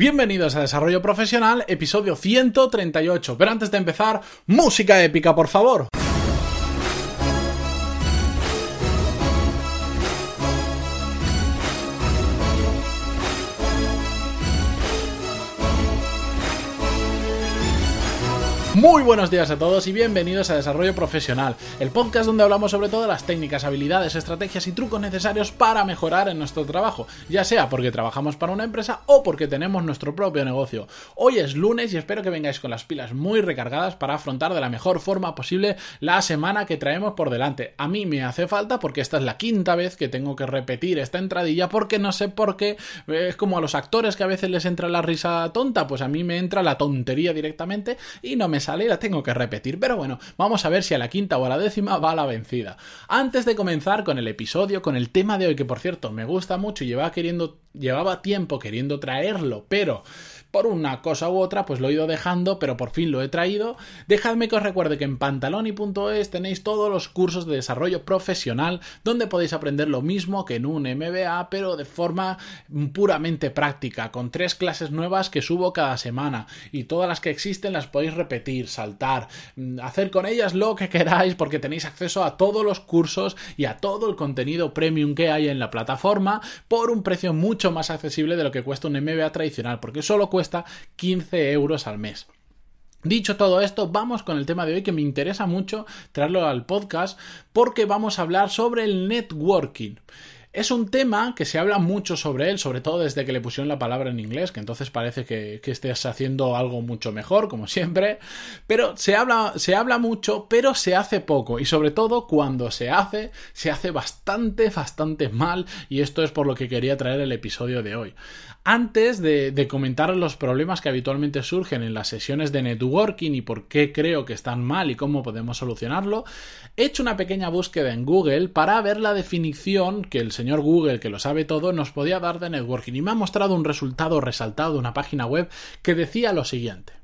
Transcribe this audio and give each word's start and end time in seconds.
Bienvenidos 0.00 0.56
a 0.56 0.62
Desarrollo 0.62 1.02
Profesional, 1.02 1.62
episodio 1.68 2.16
138. 2.16 3.36
Pero 3.36 3.50
antes 3.50 3.70
de 3.70 3.76
empezar, 3.76 4.22
música 4.46 5.04
épica, 5.04 5.34
por 5.34 5.46
favor. 5.46 5.88
Muy 18.80 19.02
buenos 19.02 19.30
días 19.30 19.50
a 19.50 19.58
todos 19.58 19.86
y 19.88 19.92
bienvenidos 19.92 20.48
a 20.48 20.56
Desarrollo 20.56 20.94
Profesional, 20.94 21.54
el 21.80 21.90
podcast 21.90 22.24
donde 22.24 22.44
hablamos 22.44 22.70
sobre 22.70 22.88
todo 22.88 23.06
las 23.06 23.24
técnicas, 23.24 23.64
habilidades, 23.64 24.14
estrategias 24.14 24.66
y 24.66 24.72
trucos 24.72 24.98
necesarios 24.98 25.52
para 25.52 25.84
mejorar 25.84 26.30
en 26.30 26.38
nuestro 26.38 26.64
trabajo, 26.64 27.06
ya 27.28 27.44
sea 27.44 27.68
porque 27.68 27.92
trabajamos 27.92 28.36
para 28.36 28.54
una 28.54 28.64
empresa 28.64 29.02
o 29.04 29.22
porque 29.22 29.48
tenemos 29.48 29.84
nuestro 29.84 30.16
propio 30.16 30.46
negocio. 30.46 30.88
Hoy 31.14 31.40
es 31.40 31.56
lunes 31.56 31.92
y 31.92 31.98
espero 31.98 32.22
que 32.22 32.30
vengáis 32.30 32.58
con 32.58 32.70
las 32.70 32.84
pilas 32.84 33.12
muy 33.12 33.42
recargadas 33.42 33.96
para 33.96 34.14
afrontar 34.14 34.54
de 34.54 34.62
la 34.62 34.70
mejor 34.70 35.00
forma 35.00 35.34
posible 35.34 35.76
la 36.00 36.22
semana 36.22 36.64
que 36.64 36.78
traemos 36.78 37.12
por 37.12 37.28
delante. 37.28 37.74
A 37.76 37.86
mí 37.86 38.06
me 38.06 38.24
hace 38.24 38.48
falta 38.48 38.78
porque 38.78 39.02
esta 39.02 39.18
es 39.18 39.24
la 39.24 39.36
quinta 39.36 39.74
vez 39.74 39.94
que 39.96 40.08
tengo 40.08 40.36
que 40.36 40.46
repetir 40.46 40.98
esta 40.98 41.18
entradilla 41.18 41.68
porque 41.68 41.98
no 41.98 42.12
sé 42.12 42.30
por 42.30 42.56
qué 42.56 42.78
es 43.08 43.36
como 43.36 43.58
a 43.58 43.60
los 43.60 43.74
actores 43.74 44.16
que 44.16 44.24
a 44.24 44.26
veces 44.26 44.48
les 44.48 44.64
entra 44.64 44.88
la 44.88 45.02
risa 45.02 45.50
tonta, 45.52 45.86
pues 45.86 46.00
a 46.00 46.08
mí 46.08 46.24
me 46.24 46.38
entra 46.38 46.62
la 46.62 46.78
tontería 46.78 47.34
directamente 47.34 47.98
y 48.22 48.36
no 48.36 48.48
me 48.48 48.58
sale 48.58 48.69
la 48.76 48.98
tengo 48.98 49.22
que 49.22 49.34
repetir. 49.34 49.78
Pero 49.78 49.96
bueno, 49.96 50.18
vamos 50.36 50.64
a 50.64 50.68
ver 50.68 50.82
si 50.82 50.94
a 50.94 50.98
la 50.98 51.08
quinta 51.08 51.38
o 51.38 51.44
a 51.44 51.48
la 51.48 51.58
décima 51.58 51.98
va 51.98 52.14
la 52.14 52.26
vencida. 52.26 52.76
Antes 53.08 53.44
de 53.44 53.56
comenzar 53.56 54.04
con 54.04 54.18
el 54.18 54.28
episodio, 54.28 54.82
con 54.82 54.96
el 54.96 55.10
tema 55.10 55.38
de 55.38 55.48
hoy, 55.48 55.56
que 55.56 55.64
por 55.64 55.78
cierto 55.78 56.10
me 56.10 56.24
gusta 56.24 56.56
mucho 56.56 56.84
y 56.84 56.88
llevaba 56.88 57.12
queriendo, 57.12 57.58
llevaba 57.72 58.22
tiempo 58.22 58.58
queriendo 58.58 59.00
traerlo, 59.00 59.66
pero 59.68 60.02
por 60.50 60.66
una 60.66 61.00
cosa 61.00 61.28
u 61.28 61.38
otra, 61.38 61.64
pues 61.64 61.80
lo 61.80 61.88
he 61.88 61.92
ido 61.92 62.06
dejando, 62.06 62.58
pero 62.58 62.76
por 62.76 62.90
fin 62.90 63.12
lo 63.12 63.22
he 63.22 63.28
traído. 63.28 63.76
Dejadme 64.08 64.48
que 64.48 64.56
os 64.56 64.62
recuerde 64.62 64.98
que 64.98 65.04
en 65.04 65.16
pantaloni.es 65.16 66.30
tenéis 66.30 66.64
todos 66.64 66.90
los 66.90 67.08
cursos 67.08 67.46
de 67.46 67.56
desarrollo 67.56 68.04
profesional, 68.04 68.80
donde 69.04 69.28
podéis 69.28 69.52
aprender 69.52 69.88
lo 69.88 70.02
mismo 70.02 70.44
que 70.44 70.56
en 70.56 70.66
un 70.66 70.82
MBA, 70.82 71.50
pero 71.50 71.76
de 71.76 71.84
forma 71.84 72.38
puramente 72.92 73.50
práctica, 73.50 74.10
con 74.10 74.30
tres 74.30 74.56
clases 74.56 74.90
nuevas 74.90 75.30
que 75.30 75.42
subo 75.42 75.72
cada 75.72 75.96
semana. 75.96 76.46
Y 76.72 76.84
todas 76.84 77.08
las 77.08 77.20
que 77.20 77.30
existen 77.30 77.72
las 77.72 77.86
podéis 77.86 78.14
repetir, 78.14 78.66
saltar, 78.66 79.28
mm, 79.54 79.78
hacer 79.80 80.10
con 80.10 80.26
ellas 80.26 80.54
lo 80.54 80.74
que 80.74 80.88
queráis, 80.88 81.36
porque 81.36 81.60
tenéis 81.60 81.84
acceso 81.84 82.24
a 82.24 82.36
todos 82.36 82.64
los 82.64 82.80
cursos 82.80 83.36
y 83.56 83.66
a 83.66 83.76
todo 83.76 84.10
el 84.10 84.16
contenido 84.16 84.74
premium 84.74 85.14
que 85.14 85.30
hay 85.30 85.48
en 85.48 85.60
la 85.60 85.70
plataforma 85.70 86.40
por 86.66 86.90
un 86.90 87.04
precio 87.04 87.32
mucho 87.32 87.59
más 87.68 87.90
accesible 87.90 88.36
de 88.36 88.44
lo 88.44 88.50
que 88.50 88.62
cuesta 88.62 88.88
un 88.88 88.94
MBA 88.94 89.30
tradicional, 89.32 89.80
porque 89.80 90.02
solo 90.02 90.30
cuesta 90.30 90.40
cuesta 90.40 90.64
15 90.96 91.52
euros 91.52 91.86
al 91.86 91.98
mes. 91.98 92.26
Dicho 93.02 93.36
todo 93.36 93.60
esto, 93.60 93.88
vamos 93.88 94.22
con 94.22 94.38
el 94.38 94.46
tema 94.46 94.64
de 94.64 94.72
hoy 94.72 94.82
que 94.82 94.92
me 94.92 95.02
interesa 95.02 95.44
mucho 95.44 95.84
traerlo 96.12 96.46
al 96.46 96.64
podcast 96.64 97.18
porque 97.52 97.84
vamos 97.84 98.18
a 98.18 98.22
hablar 98.22 98.48
sobre 98.48 98.84
el 98.84 99.06
networking. 99.06 99.96
Es 100.52 100.72
un 100.72 100.88
tema 100.88 101.36
que 101.36 101.44
se 101.44 101.60
habla 101.60 101.78
mucho 101.78 102.16
sobre 102.16 102.50
él, 102.50 102.58
sobre 102.58 102.80
todo 102.80 102.98
desde 102.98 103.24
que 103.24 103.30
le 103.30 103.40
pusieron 103.40 103.68
la 103.68 103.78
palabra 103.78 104.10
en 104.10 104.18
inglés, 104.18 104.50
que 104.50 104.58
entonces 104.58 104.90
parece 104.90 105.24
que, 105.24 105.60
estés 105.64 106.04
haciendo 106.06 106.56
algo 106.56 106.82
mucho 106.82 107.12
mejor, 107.12 107.46
como 107.46 107.68
siempre. 107.68 108.18
Pero 108.66 108.96
se 108.96 109.14
habla, 109.14 109.52
se 109.54 109.76
habla 109.76 109.98
mucho, 109.98 110.48
pero 110.50 110.74
se 110.74 110.96
hace 110.96 111.20
poco. 111.20 111.60
Y 111.60 111.66
sobre 111.66 111.92
todo 111.92 112.26
cuando 112.26 112.72
se 112.72 112.90
hace, 112.90 113.30
se 113.52 113.70
hace 113.70 113.92
bastante, 113.92 114.70
bastante 114.70 115.28
mal. 115.28 115.66
Y 115.88 116.00
esto 116.00 116.24
es 116.24 116.32
por 116.32 116.48
lo 116.48 116.56
que 116.56 116.68
quería 116.68 116.96
traer 116.96 117.20
el 117.20 117.30
episodio 117.30 117.84
de 117.84 117.94
hoy. 117.94 118.14
Antes 118.64 119.22
de, 119.22 119.52
de 119.52 119.68
comentar 119.68 120.14
los 120.14 120.36
problemas 120.36 120.80
que 120.80 120.90
habitualmente 120.90 121.42
surgen 121.42 121.82
en 121.82 121.94
las 121.94 122.08
sesiones 122.08 122.52
de 122.52 122.62
networking 122.62 123.32
y 123.32 123.40
por 123.40 123.68
qué 123.68 123.90
creo 123.90 124.26
que 124.26 124.34
están 124.34 124.62
mal 124.62 124.90
y 124.90 124.96
cómo 124.96 125.22
podemos 125.22 125.58
solucionarlo, 125.58 126.24
he 126.76 126.84
hecho 126.84 127.02
una 127.02 127.16
pequeña 127.16 127.48
búsqueda 127.48 127.92
en 127.94 128.04
Google 128.04 128.48
para 128.48 128.82
ver 128.82 129.00
la 129.00 129.14
definición 129.14 130.04
que 130.04 130.18
el 130.18 130.32
señor 130.40 130.62
Google, 130.62 131.00
que 131.00 131.10
lo 131.10 131.18
sabe 131.18 131.44
todo, 131.44 131.74
nos 131.74 131.90
podía 131.90 132.18
dar 132.18 132.40
de 132.40 132.48
networking 132.48 132.94
y 132.94 133.02
me 133.02 133.10
ha 133.10 133.14
mostrado 133.14 133.54
un 133.54 133.62
resultado 133.62 134.22
resaltado 134.22 134.72
de 134.72 134.78
una 134.78 134.94
página 134.94 135.26
web 135.26 135.50
que 135.82 135.94
decía 135.94 136.32
lo 136.32 136.46
siguiente. 136.46 136.94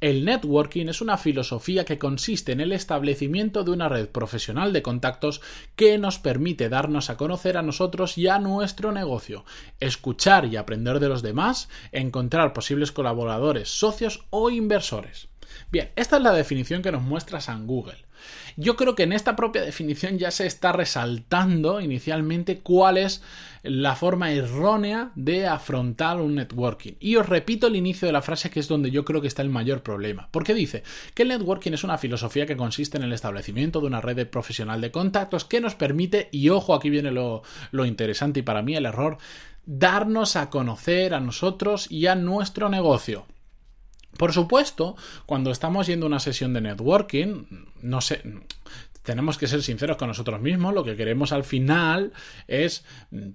El 0.00 0.24
networking 0.24 0.88
es 0.88 1.00
una 1.00 1.16
filosofía 1.16 1.84
que 1.84 1.96
consiste 1.96 2.50
en 2.50 2.60
el 2.60 2.72
establecimiento 2.72 3.62
de 3.62 3.70
una 3.70 3.88
red 3.88 4.08
profesional 4.08 4.72
de 4.72 4.82
contactos 4.82 5.42
que 5.76 5.96
nos 5.96 6.18
permite 6.18 6.68
darnos 6.68 7.08
a 7.08 7.16
conocer 7.16 7.56
a 7.56 7.62
nosotros 7.62 8.18
y 8.18 8.26
a 8.26 8.40
nuestro 8.40 8.90
negocio, 8.90 9.44
escuchar 9.78 10.46
y 10.46 10.56
aprender 10.56 10.98
de 10.98 11.08
los 11.08 11.22
demás, 11.22 11.68
encontrar 11.92 12.52
posibles 12.52 12.90
colaboradores, 12.90 13.68
socios 13.68 14.24
o 14.30 14.50
inversores. 14.50 15.28
Bien, 15.70 15.90
esta 15.96 16.16
es 16.16 16.22
la 16.22 16.32
definición 16.32 16.82
que 16.82 16.92
nos 16.92 17.02
muestra 17.02 17.40
San 17.40 17.66
Google. 17.66 17.98
Yo 18.56 18.76
creo 18.76 18.94
que 18.94 19.04
en 19.04 19.12
esta 19.12 19.36
propia 19.36 19.62
definición 19.62 20.18
ya 20.18 20.30
se 20.30 20.46
está 20.46 20.72
resaltando 20.72 21.80
inicialmente 21.80 22.58
cuál 22.58 22.98
es 22.98 23.22
la 23.62 23.94
forma 23.94 24.32
errónea 24.32 25.12
de 25.14 25.46
afrontar 25.46 26.20
un 26.20 26.34
networking. 26.34 26.92
Y 27.00 27.16
os 27.16 27.28
repito 27.28 27.66
el 27.66 27.76
inicio 27.76 28.06
de 28.06 28.12
la 28.12 28.22
frase 28.22 28.50
que 28.50 28.60
es 28.60 28.68
donde 28.68 28.90
yo 28.90 29.04
creo 29.04 29.20
que 29.20 29.28
está 29.28 29.42
el 29.42 29.50
mayor 29.50 29.82
problema. 29.82 30.28
Porque 30.30 30.54
dice 30.54 30.82
que 31.14 31.22
el 31.22 31.28
networking 31.28 31.72
es 31.72 31.84
una 31.84 31.98
filosofía 31.98 32.46
que 32.46 32.56
consiste 32.56 32.96
en 32.96 33.04
el 33.04 33.12
establecimiento 33.12 33.80
de 33.80 33.86
una 33.86 34.00
red 34.00 34.26
profesional 34.28 34.80
de 34.80 34.90
contactos 34.90 35.44
que 35.44 35.60
nos 35.60 35.74
permite, 35.74 36.28
y 36.32 36.48
ojo, 36.50 36.74
aquí 36.74 36.90
viene 36.90 37.10
lo, 37.10 37.42
lo 37.70 37.84
interesante 37.86 38.40
y 38.40 38.42
para 38.42 38.62
mí 38.62 38.76
el 38.76 38.86
error, 38.86 39.18
darnos 39.64 40.36
a 40.36 40.50
conocer 40.50 41.14
a 41.14 41.20
nosotros 41.20 41.90
y 41.90 42.06
a 42.06 42.14
nuestro 42.14 42.68
negocio. 42.68 43.26
Por 44.16 44.32
supuesto, 44.32 44.96
cuando 45.26 45.50
estamos 45.50 45.86
yendo 45.86 46.06
a 46.06 46.08
una 46.08 46.20
sesión 46.20 46.52
de 46.52 46.60
networking, 46.60 47.46
no 47.80 48.00
sé, 48.00 48.22
tenemos 49.02 49.36
que 49.36 49.46
ser 49.46 49.62
sinceros 49.62 49.96
con 49.96 50.08
nosotros 50.08 50.40
mismos. 50.40 50.74
Lo 50.74 50.84
que 50.84 50.96
queremos 50.96 51.32
al 51.32 51.44
final 51.44 52.12
es, 52.46 52.84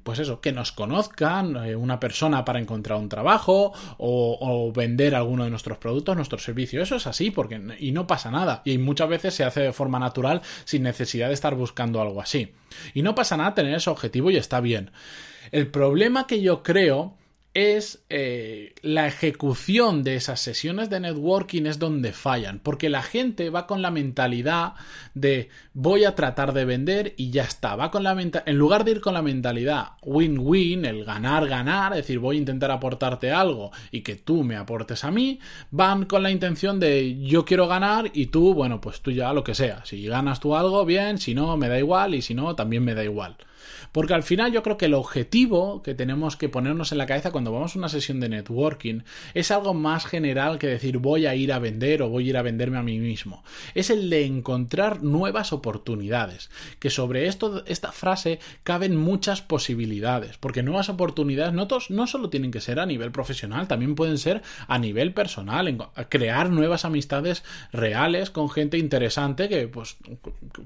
pues 0.03 0.19
eso, 0.19 0.39
que 0.39 0.51
nos 0.51 0.71
conozcan 0.71 1.55
eh, 1.65 1.75
una 1.75 1.99
persona 1.99 2.45
para 2.45 2.59
encontrar 2.59 2.99
un 2.99 3.09
trabajo 3.09 3.73
o, 3.97 4.71
vender 4.75 5.15
alguno 5.15 5.43
de 5.43 5.49
nuestros 5.49 5.77
productos, 5.77 6.15
nuestros 6.15 6.43
servicios. 6.43 6.83
Eso 6.83 6.95
es 6.95 7.07
así, 7.07 7.31
porque 7.31 7.59
y 7.79 7.91
no 7.91 8.07
pasa 8.07 8.31
nada. 8.31 8.61
Y 8.65 8.77
muchas 8.77 9.09
veces 9.09 9.33
se 9.33 9.43
hace 9.43 9.61
de 9.61 9.73
forma 9.73 9.99
natural 9.99 10.41
sin 10.65 10.83
necesidad 10.83 11.27
de 11.27 11.33
estar 11.33 11.55
buscando 11.55 12.01
algo 12.01 12.21
así. 12.21 12.53
Y 12.93 13.01
no 13.01 13.15
pasa 13.15 13.37
nada 13.37 13.55
tener 13.55 13.75
ese 13.75 13.89
objetivo 13.89 14.31
y 14.31 14.37
está 14.37 14.61
bien. 14.61 14.91
El 15.51 15.67
problema 15.67 16.27
que 16.27 16.41
yo 16.41 16.63
creo 16.63 17.15
es 17.53 18.03
eh, 18.09 18.75
la 18.83 19.07
ejecución 19.07 20.03
de 20.03 20.15
esas 20.15 20.39
sesiones 20.39 20.89
de 20.89 20.99
networking 20.99 21.65
es 21.65 21.79
donde 21.79 22.13
fallan, 22.13 22.59
porque 22.59 22.89
la 22.89 23.01
gente 23.01 23.49
va 23.49 23.65
con 23.65 23.81
la 23.81 23.89
mentalidad 23.89 24.73
de 25.15 25.49
voy 25.73 26.03
a 26.03 26.13
tratar 26.13 26.53
de 26.53 26.65
vender 26.65 27.13
y 27.17 27.31
ya 27.31 27.43
está, 27.43 27.75
va 27.75 27.89
con 27.89 28.03
la 28.03 28.15
en 28.19 28.57
lugar 28.57 28.83
de 28.83 28.91
ir 28.91 29.01
con 29.01 29.15
la 29.15 29.21
mentalidad 29.21 29.93
win-win, 30.03 30.85
el 30.85 31.03
ganar-ganar, 31.03 31.93
es 31.93 31.99
decir, 31.99 32.19
voy 32.19 32.35
a 32.35 32.39
intentar 32.39 32.69
aportarte 32.69 33.31
algo 33.31 33.71
y 33.91 34.01
que 34.01 34.15
tú 34.15 34.43
me 34.43 34.55
aportes 34.55 35.03
a 35.03 35.11
mí, 35.11 35.39
van 35.71 36.05
con 36.05 36.23
la 36.23 36.31
intención 36.31 36.79
de 36.79 37.19
yo 37.23 37.43
quiero 37.45 37.67
ganar 37.67 38.11
y 38.13 38.27
tú, 38.27 38.53
bueno, 38.53 38.81
pues 38.81 39.01
tú 39.01 39.11
ya 39.11 39.33
lo 39.33 39.43
que 39.43 39.55
sea, 39.55 39.83
si 39.85 40.05
ganas 40.05 40.39
tú 40.39 40.55
algo, 40.55 40.85
bien, 40.85 41.17
si 41.17 41.33
no, 41.33 41.57
me 41.57 41.69
da 41.69 41.79
igual 41.79 42.13
y 42.13 42.21
si 42.21 42.33
no, 42.33 42.55
también 42.55 42.83
me 42.83 42.93
da 42.93 43.03
igual. 43.03 43.37
Porque 43.91 44.13
al 44.13 44.23
final 44.23 44.51
yo 44.51 44.63
creo 44.63 44.77
que 44.77 44.85
el 44.85 44.93
objetivo 44.93 45.81
que 45.81 45.95
tenemos 45.95 46.35
que 46.35 46.49
ponernos 46.49 46.91
en 46.91 46.97
la 46.97 47.05
cabeza 47.05 47.31
cuando 47.31 47.46
vamos 47.51 47.75
a 47.75 47.79
una 47.79 47.89
sesión 47.89 48.19
de 48.19 48.29
networking 48.29 49.01
es 49.33 49.51
algo 49.51 49.73
más 49.73 50.05
general 50.05 50.59
que 50.59 50.67
decir 50.67 50.97
voy 50.97 51.25
a 51.25 51.35
ir 51.35 51.53
a 51.53 51.59
vender 51.59 52.01
o 52.01 52.09
voy 52.09 52.27
a 52.27 52.29
ir 52.29 52.37
a 52.37 52.41
venderme 52.41 52.77
a 52.77 52.83
mí 52.83 52.99
mismo. 52.99 53.43
Es 53.75 53.89
el 53.89 54.09
de 54.09 54.25
encontrar 54.25 55.03
nuevas 55.03 55.53
oportunidades. 55.53 56.49
Que 56.79 56.89
sobre 56.89 57.27
esto, 57.27 57.63
esta 57.65 57.91
frase 57.91 58.39
caben 58.63 58.95
muchas 58.95 59.41
posibilidades. 59.41 60.37
Porque 60.37 60.63
nuevas 60.63 60.89
oportunidades 60.89 61.53
no, 61.53 61.67
no 61.89 62.07
solo 62.07 62.29
tienen 62.29 62.51
que 62.51 62.61
ser 62.61 62.79
a 62.79 62.85
nivel 62.85 63.11
profesional, 63.11 63.67
también 63.67 63.95
pueden 63.95 64.17
ser 64.17 64.41
a 64.67 64.79
nivel 64.79 65.13
personal. 65.13 65.77
Crear 66.09 66.49
nuevas 66.49 66.85
amistades 66.85 67.43
reales 67.71 68.29
con 68.29 68.49
gente 68.49 68.77
interesante 68.77 69.49
que 69.49 69.67
pues 69.67 69.97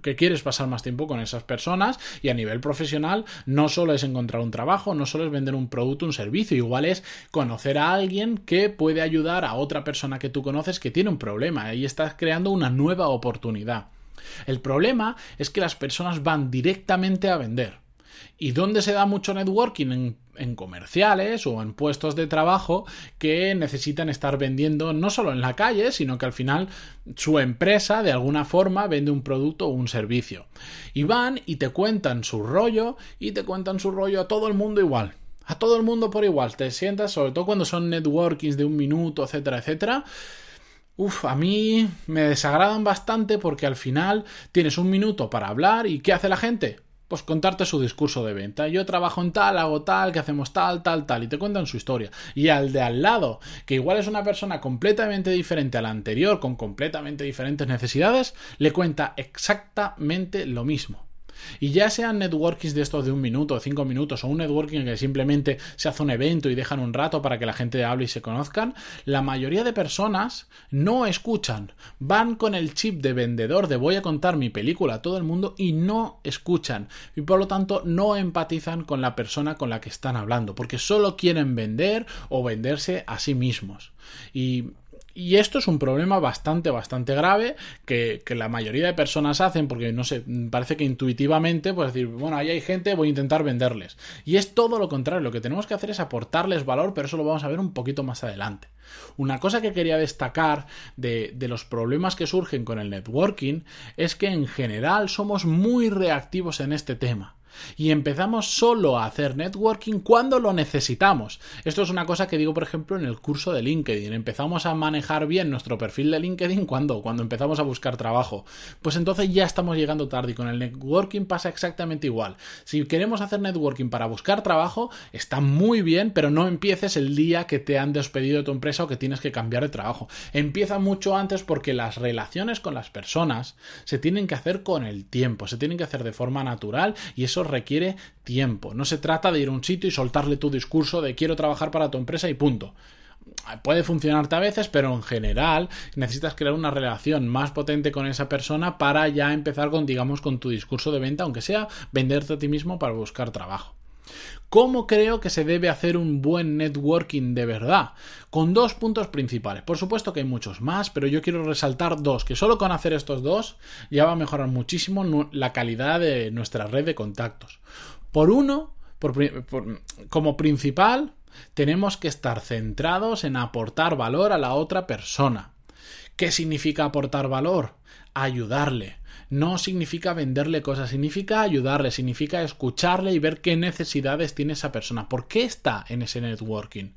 que 0.01 0.15
quieres 0.15 0.41
pasar 0.41 0.67
más 0.67 0.83
tiempo 0.83 1.07
con 1.07 1.19
esas 1.19 1.43
personas 1.43 1.99
y 2.21 2.29
a 2.29 2.33
nivel 2.33 2.59
profesional 2.59 3.25
no 3.45 3.69
solo 3.69 3.93
es 3.93 4.03
encontrar 4.03 4.41
un 4.41 4.51
trabajo, 4.51 4.93
no 4.93 5.05
solo 5.05 5.25
es 5.25 5.31
vender 5.31 5.55
un 5.55 5.67
producto, 5.67 6.05
un 6.05 6.13
servicio, 6.13 6.60
igual 6.61 6.85
es 6.85 7.03
conocer 7.31 7.77
a 7.77 7.93
alguien 7.93 8.37
que 8.37 8.69
puede 8.69 9.01
ayudar 9.01 9.45
a 9.45 9.53
otra 9.53 9.83
persona 9.83 10.19
que 10.19 10.29
tú 10.29 10.41
conoces 10.41 10.79
que 10.79 10.91
tiene 10.91 11.09
un 11.09 11.17
problema. 11.17 11.65
Ahí 11.65 11.85
estás 11.85 12.15
creando 12.17 12.51
una 12.51 12.69
nueva 12.69 13.09
oportunidad. 13.09 13.87
El 14.45 14.59
problema 14.59 15.15
es 15.37 15.49
que 15.49 15.61
las 15.61 15.75
personas 15.75 16.23
van 16.23 16.51
directamente 16.51 17.29
a 17.29 17.37
vender. 17.37 17.79
¿Y 18.37 18.51
dónde 18.51 18.81
se 18.81 18.93
da 18.93 19.05
mucho 19.05 19.33
networking? 19.33 19.91
En, 19.91 20.17
en, 20.35 20.55
comerciales 20.55 21.45
o 21.45 21.61
en 21.61 21.73
puestos 21.73 22.15
de 22.15 22.27
trabajo 22.27 22.85
que 23.17 23.53
necesitan 23.55 24.09
estar 24.09 24.37
vendiendo 24.37 24.93
no 24.93 25.09
solo 25.09 25.31
en 25.31 25.41
la 25.41 25.55
calle, 25.55 25.91
sino 25.91 26.17
que 26.17 26.25
al 26.25 26.33
final 26.33 26.67
su 27.15 27.39
empresa 27.39 28.01
de 28.03 28.11
alguna 28.11 28.45
forma 28.45 28.87
vende 28.87 29.11
un 29.11 29.21
producto 29.21 29.67
o 29.67 29.69
un 29.69 29.87
servicio. 29.87 30.45
Y 30.93 31.03
van 31.03 31.41
y 31.45 31.57
te 31.57 31.69
cuentan 31.69 32.23
su 32.23 32.43
rollo 32.43 32.97
y 33.19 33.31
te 33.31 33.43
cuentan 33.43 33.79
su 33.79 33.91
rollo 33.91 34.21
a 34.21 34.27
todo 34.27 34.47
el 34.47 34.53
mundo 34.53 34.81
igual 34.81 35.13
A 35.51 35.59
todo 35.59 35.75
el 35.75 35.83
mundo 35.83 36.09
por 36.09 36.23
igual, 36.23 36.55
te 36.55 36.71
sientas, 36.71 37.11
sobre 37.11 37.33
todo 37.33 37.45
cuando 37.45 37.65
son 37.65 37.89
networkings 37.89 38.55
de 38.55 38.63
un 38.63 38.77
minuto, 38.77 39.25
etcétera, 39.25 39.57
etcétera. 39.57 40.05
Uf, 40.95 41.25
a 41.25 41.35
mí 41.35 41.89
me 42.07 42.21
desagradan 42.21 42.85
bastante 42.85 43.37
porque 43.37 43.65
al 43.65 43.75
final 43.75 44.23
tienes 44.53 44.77
un 44.77 44.89
minuto 44.89 45.29
para 45.29 45.49
hablar 45.49 45.87
y 45.87 45.99
¿qué 45.99 46.13
hace 46.13 46.29
la 46.29 46.37
gente? 46.37 46.79
pues 47.09 47.23
contarte 47.23 47.65
su 47.65 47.81
discurso 47.81 48.25
de 48.25 48.31
venta. 48.31 48.69
Yo 48.69 48.85
trabajo 48.85 49.21
en 49.21 49.33
tal, 49.33 49.57
hago 49.57 49.81
tal, 49.81 50.13
que 50.13 50.19
hacemos 50.19 50.53
tal, 50.53 50.81
tal, 50.81 51.05
tal, 51.05 51.23
y 51.23 51.27
te 51.27 51.37
cuentan 51.37 51.67
su 51.67 51.75
historia. 51.75 52.09
Y 52.35 52.47
al 52.47 52.71
de 52.71 52.81
al 52.81 53.01
lado, 53.01 53.41
que 53.65 53.73
igual 53.73 53.97
es 53.97 54.07
una 54.07 54.23
persona 54.23 54.61
completamente 54.61 55.31
diferente 55.31 55.77
a 55.77 55.81
la 55.81 55.89
anterior, 55.89 56.39
con 56.39 56.55
completamente 56.55 57.25
diferentes 57.25 57.67
necesidades, 57.67 58.33
le 58.59 58.71
cuenta 58.71 59.13
exactamente 59.17 60.45
lo 60.45 60.63
mismo. 60.63 61.10
Y 61.59 61.71
ya 61.71 61.89
sean 61.89 62.19
networkings 62.19 62.73
de 62.73 62.81
estos 62.81 63.05
de 63.05 63.11
un 63.11 63.21
minuto, 63.21 63.59
cinco 63.59 63.85
minutos, 63.85 64.23
o 64.23 64.27
un 64.27 64.39
networking 64.39 64.85
que 64.85 64.97
simplemente 64.97 65.57
se 65.75 65.89
hace 65.89 66.03
un 66.03 66.09
evento 66.09 66.49
y 66.49 66.55
dejan 66.55 66.79
un 66.79 66.93
rato 66.93 67.21
para 67.21 67.39
que 67.39 67.45
la 67.45 67.53
gente 67.53 67.83
hable 67.83 68.05
y 68.05 68.07
se 68.07 68.21
conozcan, 68.21 68.73
la 69.05 69.21
mayoría 69.21 69.63
de 69.63 69.73
personas 69.73 70.47
no 70.69 71.05
escuchan. 71.05 71.71
Van 71.99 72.35
con 72.35 72.55
el 72.55 72.73
chip 72.73 73.01
de 73.01 73.13
vendedor 73.13 73.67
de 73.67 73.75
voy 73.75 73.95
a 73.95 74.01
contar 74.01 74.37
mi 74.37 74.49
película 74.49 74.95
a 74.95 75.01
todo 75.01 75.17
el 75.17 75.23
mundo 75.23 75.55
y 75.57 75.73
no 75.73 76.19
escuchan. 76.23 76.89
Y 77.15 77.21
por 77.21 77.39
lo 77.39 77.47
tanto 77.47 77.83
no 77.85 78.15
empatizan 78.15 78.83
con 78.83 79.01
la 79.01 79.15
persona 79.15 79.55
con 79.55 79.69
la 79.69 79.81
que 79.81 79.89
están 79.89 80.15
hablando, 80.15 80.55
porque 80.55 80.77
solo 80.77 81.17
quieren 81.17 81.55
vender 81.55 82.05
o 82.29 82.43
venderse 82.43 83.03
a 83.07 83.19
sí 83.19 83.35
mismos. 83.35 83.91
Y 84.33 84.71
y 85.13 85.37
esto 85.37 85.59
es 85.59 85.67
un 85.67 85.79
problema 85.79 86.19
bastante, 86.19 86.69
bastante 86.69 87.15
grave 87.15 87.55
que, 87.85 88.21
la 88.31 88.47
mayoría 88.47 88.87
de 88.87 88.93
personas 88.93 89.41
hacen 89.41 89.67
porque, 89.67 89.91
no 89.91 90.03
sé, 90.03 90.23
parece 90.49 90.77
que 90.77 90.83
intuitivamente, 90.83 91.73
pues 91.73 91.93
decir, 91.93 92.07
bueno, 92.07 92.37
ahí 92.37 92.49
hay 92.49 92.61
gente, 92.61 92.95
voy 92.95 93.07
a 93.07 93.09
intentar 93.09 93.43
venderles. 93.43 93.97
Y 94.25 94.37
es 94.37 94.55
todo 94.55 94.79
lo 94.79 94.89
contrario, 94.89 95.21
lo 95.21 95.31
que 95.31 95.41
tenemos 95.41 95.67
que 95.67 95.73
hacer 95.73 95.89
es 95.89 95.99
aportarles 95.99 96.65
valor, 96.65 96.93
pero 96.93 97.07
eso 97.07 97.17
lo 97.17 97.25
vamos 97.25 97.43
a 97.43 97.49
ver 97.49 97.59
un 97.59 97.73
poquito 97.73 98.03
más 98.03 98.23
adelante. 98.23 98.69
Una 99.17 99.39
cosa 99.39 99.61
que 99.61 99.73
quería 99.73 99.97
destacar 99.97 100.67
de, 100.95 101.31
de 101.35 101.47
los 101.47 101.65
problemas 101.65 102.15
que 102.15 102.27
surgen 102.27 102.65
con 102.65 102.79
el 102.79 102.89
networking 102.89 103.61
es 103.97 104.15
que 104.15 104.27
en 104.27 104.47
general 104.47 105.09
somos 105.09 105.45
muy 105.45 105.89
reactivos 105.89 106.59
en 106.61 106.73
este 106.73 106.95
tema 106.95 107.35
y 107.77 107.91
empezamos 107.91 108.53
solo 108.53 108.97
a 108.97 109.05
hacer 109.05 109.35
networking 109.35 109.99
cuando 109.99 110.39
lo 110.39 110.53
necesitamos. 110.53 111.39
Esto 111.65 111.81
es 111.81 111.89
una 111.89 112.05
cosa 112.05 112.27
que 112.27 112.37
digo, 112.37 112.53
por 112.53 112.63
ejemplo, 112.63 112.97
en 112.97 113.05
el 113.05 113.19
curso 113.19 113.53
de 113.53 113.61
LinkedIn. 113.61 114.13
Empezamos 114.13 114.65
a 114.65 114.75
manejar 114.75 115.27
bien 115.27 115.49
nuestro 115.49 115.77
perfil 115.77 116.11
de 116.11 116.19
LinkedIn 116.19 116.65
cuando 116.65 117.01
cuando 117.01 117.23
empezamos 117.23 117.59
a 117.59 117.63
buscar 117.63 117.97
trabajo. 117.97 118.45
Pues 118.81 118.95
entonces 118.95 119.31
ya 119.33 119.45
estamos 119.45 119.77
llegando 119.77 120.07
tarde 120.07 120.31
y 120.31 120.35
con 120.35 120.47
el 120.47 120.59
networking 120.59 121.25
pasa 121.25 121.49
exactamente 121.49 122.07
igual. 122.07 122.35
Si 122.63 122.85
queremos 122.85 123.21
hacer 123.21 123.39
networking 123.39 123.89
para 123.89 124.05
buscar 124.05 124.43
trabajo, 124.43 124.89
está 125.11 125.39
muy 125.39 125.81
bien, 125.81 126.11
pero 126.11 126.29
no 126.29 126.47
empieces 126.47 126.97
el 126.97 127.15
día 127.15 127.45
que 127.45 127.59
te 127.59 127.79
han 127.79 127.93
despedido 127.93 128.37
de 128.37 128.43
tu 128.43 128.51
empresa 128.51 128.83
o 128.83 128.87
que 128.87 128.97
tienes 128.97 129.21
que 129.21 129.31
cambiar 129.31 129.63
de 129.63 129.69
trabajo. 129.69 130.07
Empieza 130.33 130.79
mucho 130.79 131.15
antes 131.15 131.43
porque 131.43 131.73
las 131.73 131.97
relaciones 131.97 132.59
con 132.59 132.73
las 132.73 132.89
personas 132.89 133.55
se 133.85 133.99
tienen 133.99 134.27
que 134.27 134.35
hacer 134.35 134.63
con 134.63 134.85
el 134.85 135.05
tiempo, 135.05 135.47
se 135.47 135.57
tienen 135.57 135.77
que 135.77 135.83
hacer 135.83 136.03
de 136.03 136.13
forma 136.13 136.43
natural 136.43 136.95
y 137.15 137.23
requiere 137.43 137.95
tiempo. 138.23 138.73
No 138.73 138.85
se 138.85 138.97
trata 138.97 139.31
de 139.31 139.39
ir 139.39 139.47
a 139.47 139.51
un 139.51 139.63
sitio 139.63 139.87
y 139.87 139.91
soltarle 139.91 140.37
tu 140.37 140.49
discurso 140.49 141.01
de 141.01 141.15
quiero 141.15 141.35
trabajar 141.35 141.71
para 141.71 141.91
tu 141.91 141.97
empresa 141.97 142.29
y 142.29 142.33
punto. 142.33 142.73
Puede 143.63 143.83
funcionarte 143.83 144.35
a 144.35 144.39
veces, 144.39 144.67
pero 144.67 144.93
en 144.93 145.03
general 145.03 145.69
necesitas 145.95 146.35
crear 146.35 146.53
una 146.53 146.71
relación 146.71 147.27
más 147.27 147.51
potente 147.51 147.91
con 147.91 148.07
esa 148.07 148.29
persona 148.29 148.77
para 148.77 149.07
ya 149.07 149.33
empezar 149.33 149.69
con, 149.69 149.85
digamos, 149.85 150.21
con 150.21 150.39
tu 150.39 150.49
discurso 150.49 150.91
de 150.91 150.99
venta, 150.99 151.23
aunque 151.23 151.41
sea 151.41 151.67
venderte 151.91 152.33
a 152.33 152.39
ti 152.39 152.47
mismo 152.47 152.79
para 152.79 152.93
buscar 152.93 153.31
trabajo. 153.31 153.75
¿Cómo 154.49 154.85
creo 154.85 155.21
que 155.21 155.29
se 155.29 155.45
debe 155.45 155.69
hacer 155.69 155.95
un 155.95 156.21
buen 156.21 156.57
networking 156.57 157.33
de 157.33 157.45
verdad? 157.45 157.91
Con 158.29 158.53
dos 158.53 158.73
puntos 158.73 159.07
principales. 159.07 159.63
Por 159.63 159.77
supuesto 159.77 160.11
que 160.11 160.19
hay 160.19 160.25
muchos 160.25 160.59
más, 160.59 160.89
pero 160.89 161.07
yo 161.07 161.21
quiero 161.21 161.43
resaltar 161.43 162.01
dos, 162.01 162.25
que 162.25 162.35
solo 162.35 162.57
con 162.57 162.71
hacer 162.71 162.91
estos 162.93 163.23
dos 163.23 163.55
ya 163.89 164.05
va 164.05 164.11
a 164.11 164.17
mejorar 164.17 164.47
muchísimo 164.47 165.29
la 165.31 165.53
calidad 165.53 165.99
de 165.99 166.31
nuestra 166.31 166.67
red 166.67 166.85
de 166.85 166.95
contactos. 166.95 167.59
Por 168.11 168.29
uno, 168.29 168.73
como 170.09 170.35
principal, 170.35 171.13
tenemos 171.53 171.97
que 171.97 172.07
estar 172.07 172.41
centrados 172.41 173.23
en 173.23 173.37
aportar 173.37 173.95
valor 173.95 174.33
a 174.33 174.37
la 174.37 174.53
otra 174.53 174.85
persona. 174.85 175.53
¿Qué 176.15 176.31
significa 176.31 176.85
aportar 176.85 177.29
valor? 177.29 177.75
Ayudarle, 178.13 178.97
no 179.31 179.57
significa 179.57 180.13
venderle 180.13 180.61
cosas, 180.61 180.89
significa 180.89 181.41
ayudarle, 181.41 181.89
significa 181.91 182.43
escucharle 182.43 183.13
y 183.13 183.19
ver 183.19 183.39
qué 183.39 183.55
necesidades 183.55 184.35
tiene 184.35 184.53
esa 184.53 184.73
persona, 184.73 185.07
por 185.07 185.29
qué 185.29 185.43
está 185.43 185.85
en 185.87 186.01
ese 186.01 186.19
networking, 186.19 186.91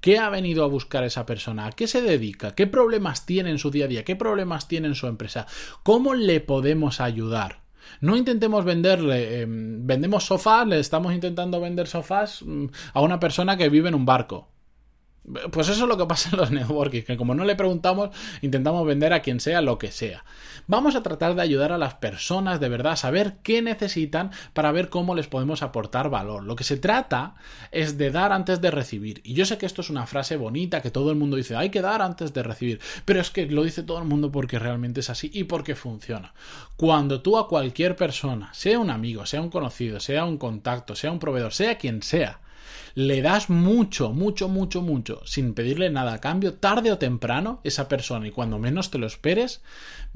qué 0.00 0.18
ha 0.18 0.30
venido 0.30 0.62
a 0.62 0.68
buscar 0.68 1.02
esa 1.02 1.26
persona, 1.26 1.66
a 1.66 1.72
qué 1.72 1.88
se 1.88 2.00
dedica, 2.00 2.54
qué 2.54 2.68
problemas 2.68 3.26
tiene 3.26 3.50
en 3.50 3.58
su 3.58 3.72
día 3.72 3.86
a 3.86 3.88
día, 3.88 4.04
qué 4.04 4.14
problemas 4.14 4.68
tiene 4.68 4.86
en 4.86 4.94
su 4.94 5.08
empresa, 5.08 5.48
cómo 5.82 6.14
le 6.14 6.38
podemos 6.38 7.00
ayudar. 7.00 7.62
No 8.00 8.16
intentemos 8.16 8.64
venderle, 8.64 9.40
em, 9.40 9.84
vendemos 9.84 10.24
sofás, 10.26 10.68
le 10.68 10.78
estamos 10.78 11.12
intentando 11.12 11.60
vender 11.60 11.88
sofás 11.88 12.42
mm, 12.42 12.66
a 12.94 13.00
una 13.00 13.18
persona 13.18 13.56
que 13.56 13.68
vive 13.68 13.88
en 13.88 13.96
un 13.96 14.06
barco. 14.06 14.48
Pues 15.50 15.68
eso 15.68 15.82
es 15.82 15.88
lo 15.88 15.96
que 15.96 16.06
pasa 16.06 16.30
en 16.32 16.38
los 16.38 16.50
networking, 16.52 17.02
que 17.02 17.16
como 17.16 17.34
no 17.34 17.44
le 17.44 17.56
preguntamos, 17.56 18.10
intentamos 18.42 18.86
vender 18.86 19.12
a 19.12 19.22
quien 19.22 19.40
sea 19.40 19.60
lo 19.60 19.78
que 19.78 19.90
sea. 19.92 20.24
Vamos 20.66 20.94
a 20.94 21.02
tratar 21.02 21.34
de 21.34 21.42
ayudar 21.42 21.72
a 21.72 21.78
las 21.78 21.94
personas 21.94 22.60
de 22.60 22.68
verdad 22.68 22.92
a 22.92 22.96
saber 22.96 23.38
qué 23.42 23.62
necesitan 23.62 24.30
para 24.52 24.70
ver 24.72 24.88
cómo 24.88 25.14
les 25.14 25.26
podemos 25.26 25.62
aportar 25.62 26.10
valor. 26.10 26.44
Lo 26.44 26.56
que 26.56 26.64
se 26.64 26.76
trata 26.76 27.34
es 27.72 27.98
de 27.98 28.10
dar 28.10 28.32
antes 28.32 28.60
de 28.60 28.70
recibir. 28.70 29.20
Y 29.24 29.34
yo 29.34 29.44
sé 29.46 29.58
que 29.58 29.66
esto 29.66 29.80
es 29.80 29.90
una 29.90 30.06
frase 30.06 30.36
bonita 30.36 30.80
que 30.80 30.90
todo 30.90 31.10
el 31.10 31.16
mundo 31.16 31.36
dice, 31.36 31.56
hay 31.56 31.70
que 31.70 31.82
dar 31.82 32.02
antes 32.02 32.32
de 32.32 32.42
recibir, 32.42 32.80
pero 33.04 33.20
es 33.20 33.30
que 33.30 33.46
lo 33.46 33.64
dice 33.64 33.82
todo 33.82 33.98
el 33.98 34.04
mundo 34.04 34.30
porque 34.30 34.58
realmente 34.58 35.00
es 35.00 35.10
así 35.10 35.30
y 35.34 35.44
porque 35.44 35.74
funciona. 35.74 36.34
Cuando 36.76 37.20
tú 37.20 37.38
a 37.38 37.48
cualquier 37.48 37.96
persona, 37.96 38.52
sea 38.54 38.78
un 38.78 38.90
amigo, 38.90 39.26
sea 39.26 39.40
un 39.40 39.50
conocido, 39.50 40.00
sea 40.00 40.24
un 40.24 40.38
contacto, 40.38 40.94
sea 40.94 41.10
un 41.10 41.18
proveedor, 41.18 41.52
sea 41.52 41.78
quien 41.78 42.02
sea, 42.02 42.40
le 42.94 43.22
das 43.22 43.50
mucho, 43.50 44.12
mucho, 44.12 44.48
mucho, 44.48 44.82
mucho, 44.82 45.22
sin 45.24 45.54
pedirle 45.54 45.90
nada 45.90 46.14
a 46.14 46.20
cambio, 46.20 46.54
tarde 46.54 46.92
o 46.92 46.98
temprano, 46.98 47.60
esa 47.64 47.88
persona, 47.88 48.26
y 48.26 48.30
cuando 48.30 48.58
menos 48.58 48.90
te 48.90 48.98
lo 48.98 49.06
esperes, 49.06 49.62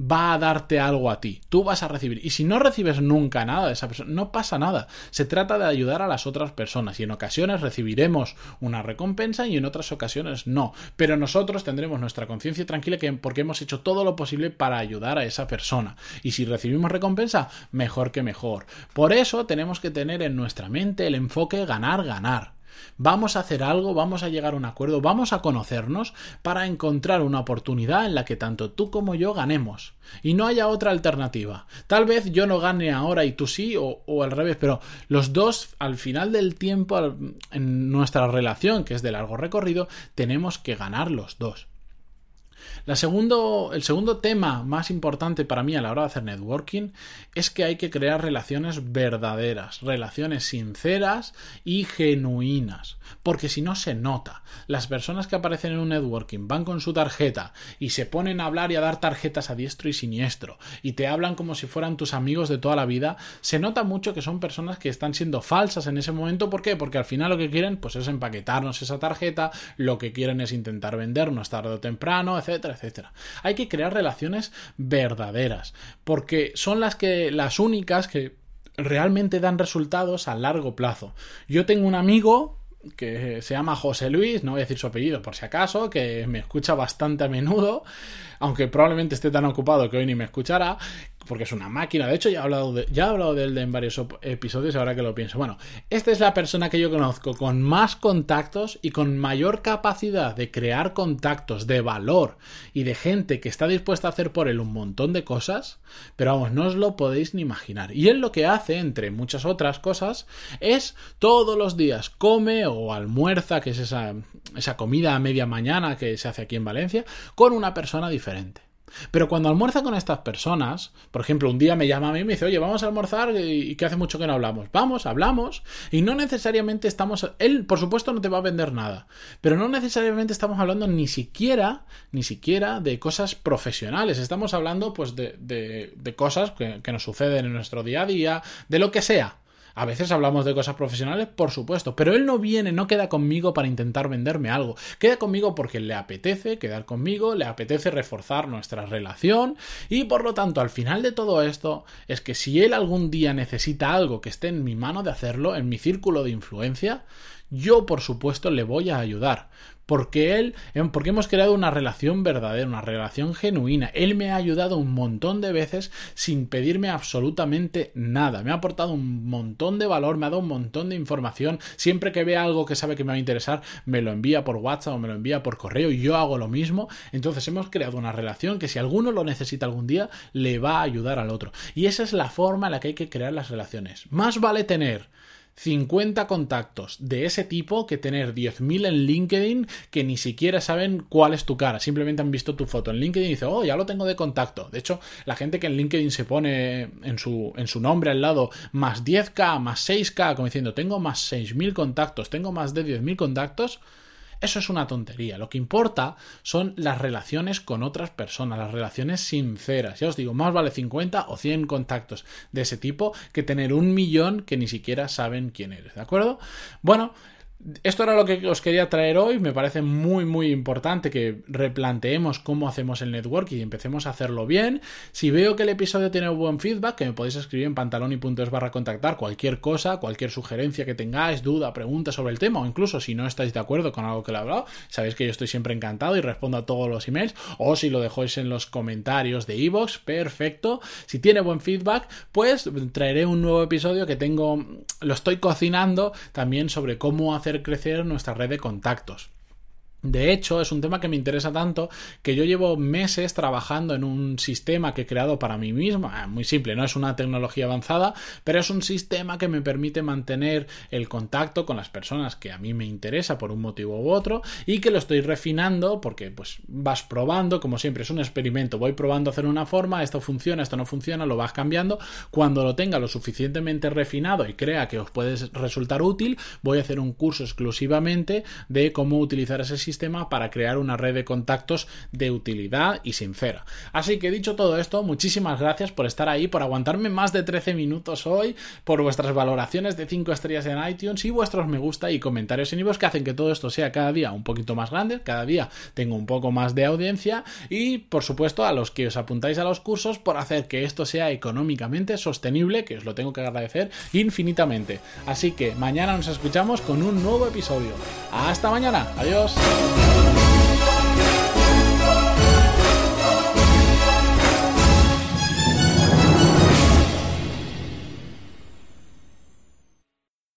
va 0.00 0.32
a 0.32 0.38
darte 0.38 0.80
algo 0.80 1.10
a 1.10 1.20
ti. 1.20 1.40
Tú 1.48 1.64
vas 1.64 1.82
a 1.82 1.88
recibir. 1.88 2.20
Y 2.24 2.30
si 2.30 2.44
no 2.44 2.58
recibes 2.58 3.00
nunca 3.00 3.44
nada 3.44 3.68
de 3.68 3.74
esa 3.74 3.88
persona, 3.88 4.10
no 4.12 4.32
pasa 4.32 4.58
nada. 4.58 4.88
Se 5.10 5.24
trata 5.24 5.58
de 5.58 5.66
ayudar 5.66 6.02
a 6.02 6.08
las 6.08 6.26
otras 6.26 6.52
personas. 6.52 6.98
Y 6.98 7.04
en 7.04 7.10
ocasiones 7.10 7.60
recibiremos 7.60 8.36
una 8.60 8.82
recompensa 8.82 9.46
y 9.46 9.56
en 9.56 9.64
otras 9.64 9.92
ocasiones 9.92 10.46
no. 10.46 10.72
Pero 10.96 11.16
nosotros 11.16 11.64
tendremos 11.64 12.00
nuestra 12.00 12.26
conciencia 12.26 12.66
tranquila 12.66 12.98
que, 12.98 13.12
porque 13.12 13.42
hemos 13.42 13.62
hecho 13.62 13.80
todo 13.80 14.04
lo 14.04 14.16
posible 14.16 14.50
para 14.50 14.78
ayudar 14.78 15.18
a 15.18 15.24
esa 15.24 15.46
persona. 15.46 15.96
Y 16.22 16.32
si 16.32 16.44
recibimos 16.44 16.90
recompensa, 16.90 17.50
mejor 17.70 18.10
que 18.10 18.22
mejor. 18.22 18.66
Por 18.92 19.12
eso 19.12 19.46
tenemos 19.46 19.80
que 19.80 19.90
tener 19.90 20.22
en 20.22 20.36
nuestra 20.36 20.68
mente 20.68 21.06
el 21.06 21.14
enfoque 21.14 21.64
ganar, 21.66 22.04
ganar. 22.04 22.54
Vamos 22.96 23.36
a 23.36 23.40
hacer 23.40 23.62
algo, 23.62 23.94
vamos 23.94 24.22
a 24.22 24.28
llegar 24.28 24.54
a 24.54 24.56
un 24.56 24.64
acuerdo, 24.64 25.00
vamos 25.00 25.32
a 25.32 25.42
conocernos 25.42 26.14
para 26.42 26.66
encontrar 26.66 27.22
una 27.22 27.40
oportunidad 27.40 28.06
en 28.06 28.14
la 28.14 28.24
que 28.24 28.36
tanto 28.36 28.70
tú 28.70 28.90
como 28.90 29.14
yo 29.14 29.34
ganemos 29.34 29.94
y 30.22 30.34
no 30.34 30.46
haya 30.46 30.68
otra 30.68 30.90
alternativa. 30.90 31.66
Tal 31.86 32.04
vez 32.04 32.30
yo 32.32 32.46
no 32.46 32.58
gane 32.58 32.92
ahora 32.92 33.24
y 33.24 33.32
tú 33.32 33.46
sí 33.46 33.74
o, 33.78 34.22
al 34.22 34.30
revés, 34.30 34.56
pero 34.56 34.80
los 35.08 35.32
dos 35.32 35.74
al 35.78 35.96
final 35.96 36.32
del 36.32 36.54
tiempo 36.54 36.98
en 37.50 37.90
nuestra 37.90 38.26
relación, 38.28 38.84
que 38.84 38.94
es 38.94 39.02
de 39.02 39.12
largo 39.12 39.36
recorrido, 39.36 39.88
tenemos 40.14 40.58
que 40.58 40.76
ganar 40.76 41.10
los 41.10 41.38
dos. 41.38 41.66
La 42.86 42.96
segundo, 42.96 43.70
el 43.72 43.82
segundo 43.82 44.18
tema 44.18 44.62
más 44.62 44.90
importante 44.90 45.46
para 45.46 45.62
mí 45.62 45.74
a 45.74 45.80
la 45.80 45.90
hora 45.90 46.02
de 46.02 46.06
hacer 46.08 46.22
networking 46.22 46.90
es 47.34 47.48
que 47.48 47.64
hay 47.64 47.76
que 47.76 47.88
crear 47.88 48.22
relaciones 48.22 48.92
verdaderas, 48.92 49.80
relaciones 49.80 50.44
sinceras 50.44 51.32
y 51.64 51.84
genuinas, 51.84 52.98
porque 53.22 53.48
si 53.48 53.62
no 53.62 53.74
se 53.74 53.94
nota. 53.94 54.42
Las 54.66 54.86
personas 54.86 55.26
que 55.26 55.36
aparecen 55.36 55.72
en 55.72 55.78
un 55.78 55.88
networking 55.88 56.46
van 56.46 56.64
con 56.64 56.82
su 56.82 56.92
tarjeta 56.92 57.54
y 57.78 57.90
se 57.90 58.04
ponen 58.04 58.40
a 58.40 58.46
hablar 58.46 58.70
y 58.70 58.76
a 58.76 58.82
dar 58.82 59.00
tarjetas 59.00 59.48
a 59.48 59.54
diestro 59.54 59.88
y 59.88 59.94
siniestro 59.94 60.58
y 60.82 60.92
te 60.92 61.06
hablan 61.06 61.36
como 61.36 61.54
si 61.54 61.66
fueran 61.66 61.96
tus 61.96 62.12
amigos 62.12 62.50
de 62.50 62.58
toda 62.58 62.76
la 62.76 62.84
vida, 62.84 63.16
se 63.40 63.58
nota 63.58 63.82
mucho 63.82 64.12
que 64.12 64.20
son 64.20 64.40
personas 64.40 64.78
que 64.78 64.90
están 64.90 65.14
siendo 65.14 65.40
falsas 65.40 65.86
en 65.86 65.96
ese 65.96 66.12
momento. 66.12 66.50
¿Por 66.50 66.60
qué? 66.60 66.76
Porque 66.76 66.98
al 66.98 67.06
final 67.06 67.30
lo 67.30 67.38
que 67.38 67.48
quieren 67.48 67.78
pues 67.78 67.96
es 67.96 68.08
empaquetarnos 68.08 68.82
esa 68.82 68.98
tarjeta, 68.98 69.50
lo 69.78 69.96
que 69.96 70.12
quieren 70.12 70.42
es 70.42 70.52
intentar 70.52 70.98
vendernos 70.98 71.48
tarde 71.48 71.70
o 71.70 71.80
temprano, 71.80 72.38
etc 72.38 72.53
etcétera, 72.54 73.12
Hay 73.42 73.54
que 73.54 73.68
crear 73.68 73.92
relaciones 73.92 74.52
verdaderas, 74.76 75.74
porque 76.04 76.52
son 76.54 76.80
las 76.80 76.96
que 76.96 77.30
las 77.30 77.58
únicas 77.58 78.08
que 78.08 78.36
realmente 78.76 79.40
dan 79.40 79.58
resultados 79.58 80.28
a 80.28 80.34
largo 80.34 80.74
plazo. 80.74 81.14
Yo 81.48 81.66
tengo 81.66 81.86
un 81.86 81.94
amigo 81.94 82.58
que 82.96 83.40
se 83.42 83.54
llama 83.54 83.76
José 83.76 84.10
Luis, 84.10 84.44
no 84.44 84.52
voy 84.52 84.60
a 84.60 84.64
decir 84.64 84.78
su 84.78 84.86
apellido 84.86 85.22
por 85.22 85.34
si 85.34 85.44
acaso, 85.44 85.88
que 85.88 86.26
me 86.26 86.40
escucha 86.40 86.74
bastante 86.74 87.24
a 87.24 87.28
menudo, 87.28 87.84
aunque 88.38 88.68
probablemente 88.68 89.14
esté 89.14 89.30
tan 89.30 89.44
ocupado 89.46 89.88
que 89.88 89.96
hoy 89.96 90.06
ni 90.06 90.14
me 90.14 90.24
escuchará, 90.24 90.76
porque 91.26 91.44
es 91.44 91.52
una 91.52 91.68
máquina. 91.68 92.06
De 92.06 92.14
hecho, 92.14 92.28
ya 92.28 92.40
he 92.40 92.42
hablado 92.42 92.72
de, 92.72 92.86
ya 92.90 93.10
hablado 93.10 93.34
de 93.34 93.44
él 93.44 93.58
en 93.58 93.72
varios 93.72 94.00
episodios, 94.22 94.76
ahora 94.76 94.94
que 94.94 95.02
lo 95.02 95.14
pienso. 95.14 95.38
Bueno, 95.38 95.58
esta 95.90 96.10
es 96.10 96.20
la 96.20 96.34
persona 96.34 96.70
que 96.70 96.80
yo 96.80 96.90
conozco 96.90 97.34
con 97.34 97.62
más 97.62 97.96
contactos 97.96 98.78
y 98.82 98.90
con 98.90 99.18
mayor 99.18 99.62
capacidad 99.62 100.34
de 100.34 100.50
crear 100.50 100.92
contactos 100.92 101.66
de 101.66 101.80
valor 101.80 102.36
y 102.72 102.84
de 102.84 102.94
gente 102.94 103.40
que 103.40 103.48
está 103.48 103.66
dispuesta 103.66 104.08
a 104.08 104.10
hacer 104.10 104.32
por 104.32 104.48
él 104.48 104.60
un 104.60 104.72
montón 104.72 105.12
de 105.12 105.24
cosas, 105.24 105.78
pero 106.16 106.32
vamos, 106.32 106.52
no 106.52 106.66
os 106.66 106.74
lo 106.74 106.96
podéis 106.96 107.34
ni 107.34 107.42
imaginar. 107.42 107.94
Y 107.94 108.08
él 108.08 108.18
lo 108.18 108.32
que 108.32 108.46
hace, 108.46 108.78
entre 108.78 109.10
muchas 109.10 109.44
otras 109.44 109.78
cosas, 109.78 110.26
es 110.60 110.94
todos 111.18 111.56
los 111.56 111.76
días 111.76 112.10
come 112.10 112.66
o 112.66 112.92
almuerza, 112.92 113.60
que 113.60 113.70
es 113.70 113.78
esa, 113.78 114.14
esa 114.56 114.76
comida 114.76 115.14
a 115.14 115.18
media 115.18 115.46
mañana 115.46 115.96
que 115.96 116.16
se 116.16 116.28
hace 116.28 116.42
aquí 116.42 116.56
en 116.56 116.64
Valencia, 116.64 117.04
con 117.34 117.52
una 117.52 117.74
persona 117.74 118.08
diferente. 118.08 118.62
Pero 119.10 119.28
cuando 119.28 119.48
almuerza 119.48 119.82
con 119.82 119.94
estas 119.94 120.18
personas, 120.18 120.92
por 121.10 121.22
ejemplo, 121.22 121.50
un 121.50 121.58
día 121.58 121.76
me 121.76 121.86
llama 121.86 122.10
a 122.10 122.12
mí 122.12 122.20
y 122.20 122.24
me 122.24 122.34
dice, 122.34 122.44
oye, 122.44 122.58
vamos 122.58 122.82
a 122.82 122.86
almorzar 122.86 123.34
y 123.36 123.74
que 123.76 123.84
hace 123.84 123.96
mucho 123.96 124.18
que 124.18 124.26
no 124.26 124.34
hablamos. 124.34 124.68
Vamos, 124.72 125.06
hablamos 125.06 125.62
y 125.90 126.02
no 126.02 126.14
necesariamente 126.14 126.88
estamos... 126.88 127.30
Él, 127.38 127.66
por 127.66 127.78
supuesto, 127.78 128.12
no 128.12 128.20
te 128.20 128.28
va 128.28 128.38
a 128.38 128.42
vender 128.42 128.72
nada, 128.72 129.06
pero 129.40 129.56
no 129.56 129.68
necesariamente 129.68 130.32
estamos 130.32 130.58
hablando 130.58 130.86
ni 130.86 131.08
siquiera, 131.08 131.84
ni 132.12 132.22
siquiera 132.22 132.80
de 132.80 132.98
cosas 132.98 133.34
profesionales. 133.34 134.18
Estamos 134.18 134.54
hablando, 134.54 134.92
pues, 134.92 135.16
de, 135.16 135.36
de, 135.40 136.14
cosas 136.14 136.52
que, 136.52 136.80
que 136.82 136.92
nos 136.92 137.02
suceden 137.02 137.46
en 137.46 137.52
nuestro 137.52 137.82
día 137.82 138.02
a 138.02 138.06
día, 138.06 138.42
de 138.68 138.78
lo 138.78 138.90
que 138.90 139.02
sea. 139.02 139.38
A 139.76 139.84
veces 139.86 140.12
hablamos 140.12 140.44
de 140.44 140.54
cosas 140.54 140.76
profesionales, 140.76 141.26
por 141.26 141.50
supuesto, 141.50 141.96
pero 141.96 142.14
él 142.14 142.26
no 142.26 142.38
viene, 142.38 142.70
no 142.70 142.86
queda 142.86 143.08
conmigo 143.08 143.52
para 143.52 143.66
intentar 143.66 144.08
venderme 144.08 144.48
algo. 144.48 144.76
Queda 145.00 145.16
conmigo 145.16 145.54
porque 145.54 145.80
le 145.80 145.94
apetece 145.94 146.58
quedar 146.58 146.84
conmigo, 146.84 147.34
le 147.34 147.44
apetece 147.44 147.90
reforzar 147.90 148.46
nuestra 148.46 148.86
relación 148.86 149.56
y 149.88 150.04
por 150.04 150.22
lo 150.22 150.32
tanto 150.32 150.60
al 150.60 150.70
final 150.70 151.02
de 151.02 151.10
todo 151.12 151.42
esto 151.42 151.84
es 152.06 152.20
que 152.20 152.34
si 152.34 152.62
él 152.62 152.72
algún 152.72 153.10
día 153.10 153.34
necesita 153.34 153.94
algo 153.94 154.20
que 154.20 154.28
esté 154.28 154.48
en 154.48 154.62
mi 154.62 154.76
mano 154.76 155.02
de 155.02 155.10
hacerlo, 155.10 155.56
en 155.56 155.68
mi 155.68 155.78
círculo 155.78 156.22
de 156.22 156.30
influencia, 156.30 157.02
yo 157.50 157.86
por 157.86 158.00
supuesto 158.00 158.50
le 158.50 158.62
voy 158.62 158.90
a 158.90 158.98
ayudar 158.98 159.50
porque 159.86 160.38
él, 160.38 160.54
em, 160.74 160.90
porque 160.90 161.10
hemos 161.10 161.28
creado 161.28 161.52
una 161.52 161.70
relación 161.70 162.22
verdadera, 162.22 162.66
una 162.66 162.80
relación 162.80 163.34
genuina. 163.34 163.90
Él 163.94 164.14
me 164.14 164.30
ha 164.30 164.36
ayudado 164.36 164.76
un 164.76 164.92
montón 164.92 165.40
de 165.40 165.52
veces 165.52 165.90
sin 166.14 166.46
pedirme 166.46 166.88
absolutamente 166.88 167.92
nada. 167.94 168.42
Me 168.42 168.50
ha 168.50 168.54
aportado 168.54 168.92
un 168.92 169.28
montón 169.28 169.78
de 169.78 169.86
valor, 169.86 170.16
me 170.16 170.26
ha 170.26 170.30
dado 170.30 170.40
un 170.40 170.48
montón 170.48 170.88
de 170.88 170.96
información. 170.96 171.58
Siempre 171.76 172.12
que 172.12 172.24
ve 172.24 172.36
algo 172.36 172.64
que 172.64 172.76
sabe 172.76 172.96
que 172.96 173.04
me 173.04 173.08
va 173.08 173.14
a 173.14 173.18
interesar, 173.18 173.62
me 173.84 174.02
lo 174.02 174.12
envía 174.12 174.44
por 174.44 174.56
WhatsApp 174.56 174.94
o 174.94 174.98
me 174.98 175.08
lo 175.08 175.14
envía 175.14 175.42
por 175.42 175.58
correo 175.58 175.90
y 175.90 176.00
yo 176.00 176.16
hago 176.16 176.38
lo 176.38 176.48
mismo. 176.48 176.88
Entonces 177.12 177.46
hemos 177.48 177.70
creado 177.70 177.98
una 177.98 178.12
relación 178.12 178.58
que 178.58 178.68
si 178.68 178.78
alguno 178.78 179.12
lo 179.12 179.24
necesita 179.24 179.66
algún 179.66 179.86
día, 179.86 180.08
le 180.32 180.58
va 180.58 180.78
a 180.78 180.82
ayudar 180.82 181.18
al 181.18 181.30
otro. 181.30 181.52
Y 181.74 181.86
esa 181.86 182.02
es 182.02 182.12
la 182.12 182.30
forma 182.30 182.68
en 182.68 182.72
la 182.72 182.80
que 182.80 182.88
hay 182.88 182.94
que 182.94 183.08
crear 183.08 183.32
las 183.32 183.50
relaciones. 183.50 184.10
Más 184.10 184.40
vale 184.40 184.64
tener 184.64 185.08
50 185.56 186.26
contactos 186.26 186.96
de 186.98 187.24
ese 187.24 187.44
tipo 187.44 187.86
que 187.86 187.98
tener 187.98 188.34
10.000 188.34 188.86
en 188.86 189.06
LinkedIn 189.06 189.66
que 189.90 190.04
ni 190.04 190.16
siquiera 190.16 190.60
saben 190.60 191.04
cuál 191.08 191.34
es 191.34 191.44
tu 191.44 191.56
cara, 191.56 191.80
simplemente 191.80 192.22
han 192.22 192.30
visto 192.30 192.54
tu 192.54 192.66
foto 192.66 192.90
en 192.90 192.98
LinkedIn 192.98 193.26
y 193.26 193.30
dicen, 193.30 193.48
oh, 193.50 193.64
ya 193.64 193.76
lo 193.76 193.86
tengo 193.86 194.04
de 194.04 194.16
contacto. 194.16 194.68
De 194.70 194.78
hecho, 194.78 195.00
la 195.24 195.36
gente 195.36 195.60
que 195.60 195.66
en 195.66 195.76
LinkedIn 195.76 196.10
se 196.10 196.24
pone 196.24 196.90
en 197.02 197.18
su, 197.18 197.52
en 197.56 197.66
su 197.66 197.80
nombre 197.80 198.10
al 198.10 198.20
lado 198.20 198.50
más 198.72 199.04
10k, 199.04 199.60
más 199.60 199.88
6k, 199.88 200.34
como 200.34 200.46
diciendo, 200.46 200.74
tengo 200.74 200.98
más 200.98 201.32
6.000 201.32 201.72
contactos, 201.72 202.30
tengo 202.30 202.52
más 202.52 202.74
de 202.74 202.84
10.000 202.84 203.16
contactos, 203.16 203.80
eso 204.44 204.58
es 204.58 204.68
una 204.68 204.86
tontería. 204.86 205.38
Lo 205.38 205.48
que 205.48 205.58
importa 205.58 206.16
son 206.42 206.74
las 206.76 207.00
relaciones 207.00 207.60
con 207.60 207.82
otras 207.82 208.10
personas, 208.10 208.58
las 208.58 208.72
relaciones 208.72 209.20
sinceras. 209.20 210.00
Ya 210.00 210.08
os 210.08 210.16
digo, 210.16 210.34
más 210.34 210.52
vale 210.52 210.70
50 210.70 211.26
o 211.28 211.36
100 211.36 211.66
contactos 211.66 212.24
de 212.52 212.62
ese 212.62 212.76
tipo 212.76 213.12
que 213.32 213.42
tener 213.42 213.72
un 213.72 213.94
millón 213.94 214.42
que 214.42 214.56
ni 214.56 214.68
siquiera 214.68 215.08
saben 215.08 215.50
quién 215.50 215.72
eres. 215.72 215.94
¿De 215.94 216.00
acuerdo? 216.00 216.38
Bueno, 216.82 217.14
esto 217.82 218.02
era 218.02 218.14
lo 218.14 218.24
que 218.24 218.46
os 218.46 218.60
quería 218.60 218.90
traer 218.90 219.16
hoy. 219.16 219.38
Me 219.38 219.52
parece 219.52 219.82
muy, 219.82 220.24
muy 220.24 220.50
importante 220.50 221.10
que 221.10 221.42
replanteemos 221.46 222.38
cómo 222.38 222.68
hacemos 222.68 223.00
el 223.02 223.10
network 223.10 223.50
y 223.52 223.62
empecemos 223.62 224.06
a 224.06 224.10
hacerlo 224.10 224.46
bien. 224.46 224.82
Si 225.12 225.30
veo 225.30 225.56
que 225.56 225.62
el 225.62 225.70
episodio 225.70 226.10
tiene 226.10 226.28
buen 226.28 226.60
feedback, 226.60 226.96
que 226.96 227.06
me 227.06 227.12
podéis 227.12 227.36
escribir 227.36 227.66
en 227.66 227.74
pantaloni.es 227.74 228.50
barra 228.50 228.70
contactar 228.70 229.16
cualquier 229.16 229.60
cosa, 229.60 229.98
cualquier 229.98 230.30
sugerencia 230.30 230.84
que 230.84 230.94
tengáis, 230.94 231.42
duda, 231.42 231.72
pregunta 231.72 232.12
sobre 232.12 232.32
el 232.32 232.38
tema, 232.38 232.60
o 232.60 232.66
incluso 232.66 233.00
si 233.00 233.14
no 233.14 233.26
estáis 233.26 233.54
de 233.54 233.60
acuerdo 233.60 233.92
con 233.92 234.04
algo 234.04 234.22
que 234.22 234.32
le 234.32 234.38
he 234.38 234.40
hablado, 234.42 234.66
sabéis 234.88 235.14
que 235.14 235.24
yo 235.24 235.30
estoy 235.30 235.46
siempre 235.46 235.74
encantado 235.74 236.16
y 236.16 236.20
respondo 236.20 236.58
a 236.58 236.66
todos 236.66 236.88
los 236.88 237.08
emails. 237.08 237.34
O 237.58 237.76
si 237.76 237.88
lo 237.88 238.00
dejáis 238.00 238.36
en 238.38 238.48
los 238.48 238.66
comentarios 238.66 239.46
de 239.46 239.56
iVoox, 239.56 239.98
perfecto. 239.98 240.80
Si 241.06 241.18
tiene 241.18 241.40
buen 241.40 241.60
feedback, 241.60 242.08
pues 242.32 242.68
traeré 242.92 243.24
un 243.24 243.40
nuevo 243.40 243.62
episodio 243.62 244.06
que 244.06 244.16
tengo, 244.16 244.64
lo 245.04 245.14
estoy 245.14 245.38
cocinando 245.38 246.12
también 246.32 246.68
sobre 246.68 246.98
cómo 246.98 247.34
hacer 247.34 247.62
crecer 247.62 248.04
nuestra 248.06 248.34
red 248.34 248.50
de 248.50 248.58
contactos. 248.58 249.33
De 250.04 250.32
hecho, 250.32 250.60
es 250.60 250.70
un 250.70 250.82
tema 250.82 251.00
que 251.00 251.08
me 251.08 251.16
interesa 251.16 251.50
tanto 251.50 251.88
que 252.20 252.36
yo 252.36 252.44
llevo 252.44 252.76
meses 252.76 253.32
trabajando 253.32 253.94
en 253.94 254.04
un 254.04 254.38
sistema 254.38 254.92
que 254.92 255.02
he 255.02 255.06
creado 255.06 255.38
para 255.38 255.56
mí 255.56 255.72
mismo. 255.72 256.10
Ah, 256.12 256.26
muy 256.26 256.44
simple, 256.44 256.76
no 256.76 256.84
es 256.84 256.94
una 256.94 257.16
tecnología 257.16 257.64
avanzada, 257.64 258.12
pero 258.44 258.60
es 258.60 258.68
un 258.68 258.82
sistema 258.82 259.38
que 259.38 259.48
me 259.48 259.62
permite 259.62 260.02
mantener 260.02 260.66
el 260.90 261.08
contacto 261.08 261.64
con 261.64 261.78
las 261.78 261.88
personas 261.88 262.36
que 262.36 262.52
a 262.52 262.58
mí 262.58 262.74
me 262.74 262.84
interesa 262.84 263.38
por 263.38 263.50
un 263.50 263.62
motivo 263.62 263.98
u 263.98 264.10
otro 264.10 264.42
y 264.66 264.80
que 264.80 264.90
lo 264.90 264.98
estoy 264.98 265.22
refinando 265.22 266.02
porque 266.02 266.30
pues 266.30 266.58
vas 266.68 267.02
probando, 267.02 267.58
como 267.58 267.78
siempre 267.78 268.02
es 268.02 268.10
un 268.10 268.18
experimento, 268.18 268.76
voy 268.76 268.92
probando 268.92 269.30
a 269.30 269.32
hacer 269.32 269.46
una 269.46 269.64
forma, 269.64 270.02
esto 270.02 270.20
funciona, 270.20 270.62
esto 270.62 270.76
no 270.76 270.84
funciona, 270.84 271.24
lo 271.24 271.38
vas 271.38 271.54
cambiando. 271.54 271.98
Cuando 272.30 272.62
lo 272.62 272.76
tenga 272.76 272.98
lo 272.98 273.08
suficientemente 273.08 273.88
refinado 273.88 274.46
y 274.46 274.52
crea 274.52 274.86
que 274.86 274.98
os 274.98 275.10
puede 275.10 275.34
resultar 275.54 276.02
útil, 276.02 276.36
voy 276.60 276.76
a 276.76 276.82
hacer 276.82 277.00
un 277.00 277.14
curso 277.14 277.44
exclusivamente 277.44 278.44
de 278.68 278.92
cómo 278.92 279.18
utilizar 279.18 279.62
ese 279.62 279.78
sistema 279.78 279.93
para 280.28 280.50
crear 280.50 280.78
una 280.78 280.96
red 280.96 281.14
de 281.14 281.24
contactos 281.24 281.86
de 282.12 282.30
utilidad 282.30 283.00
y 283.04 283.14
sincera. 283.14 283.64
Así 283.92 284.18
que 284.18 284.30
dicho 284.30 284.56
todo 284.56 284.78
esto, 284.78 285.02
muchísimas 285.02 285.60
gracias 285.60 285.92
por 285.92 286.06
estar 286.06 286.28
ahí, 286.28 286.48
por 286.48 286.62
aguantarme 286.62 287.08
más 287.08 287.32
de 287.32 287.42
13 287.42 287.74
minutos 287.74 288.26
hoy, 288.26 288.56
por 288.84 289.02
vuestras 289.02 289.34
valoraciones 289.34 289.96
de 289.96 290.06
5 290.06 290.32
estrellas 290.32 290.66
en 290.66 290.86
iTunes 290.86 291.24
y 291.24 291.30
vuestros 291.30 291.66
me 291.66 291.78
gusta 291.78 292.10
y 292.10 292.20
comentarios 292.20 292.72
en 292.72 292.80
iVoox 292.80 292.98
que 292.98 293.06
hacen 293.06 293.24
que 293.24 293.34
todo 293.34 293.52
esto 293.52 293.70
sea 293.70 293.92
cada 293.92 294.12
día 294.12 294.32
un 294.32 294.44
poquito 294.44 294.74
más 294.74 294.90
grande, 294.90 295.20
cada 295.22 295.46
día 295.46 295.68
tengo 295.94 296.16
un 296.16 296.26
poco 296.26 296.50
más 296.50 296.74
de 296.74 296.84
audiencia 296.84 297.44
y 297.68 297.98
por 297.98 298.22
supuesto 298.22 298.64
a 298.64 298.72
los 298.72 298.90
que 298.90 299.06
os 299.06 299.16
apuntáis 299.16 299.58
a 299.58 299.64
los 299.64 299.80
cursos 299.80 300.18
por 300.18 300.36
hacer 300.36 300.66
que 300.68 300.84
esto 300.84 301.06
sea 301.06 301.30
económicamente 301.30 302.18
sostenible, 302.18 302.84
que 302.84 302.98
os 302.98 303.04
lo 303.04 303.14
tengo 303.14 303.32
que 303.32 303.40
agradecer 303.40 303.90
infinitamente. 304.12 305.00
Así 305.26 305.52
que 305.52 305.74
mañana 305.74 306.16
nos 306.16 306.28
escuchamos 306.28 306.80
con 306.80 307.02
un 307.02 307.22
nuevo 307.22 307.46
episodio. 307.46 307.92
Hasta 308.32 308.70
mañana, 308.70 309.08
adiós. 309.16 309.54
Thank 309.84 310.28
you. 310.28 310.33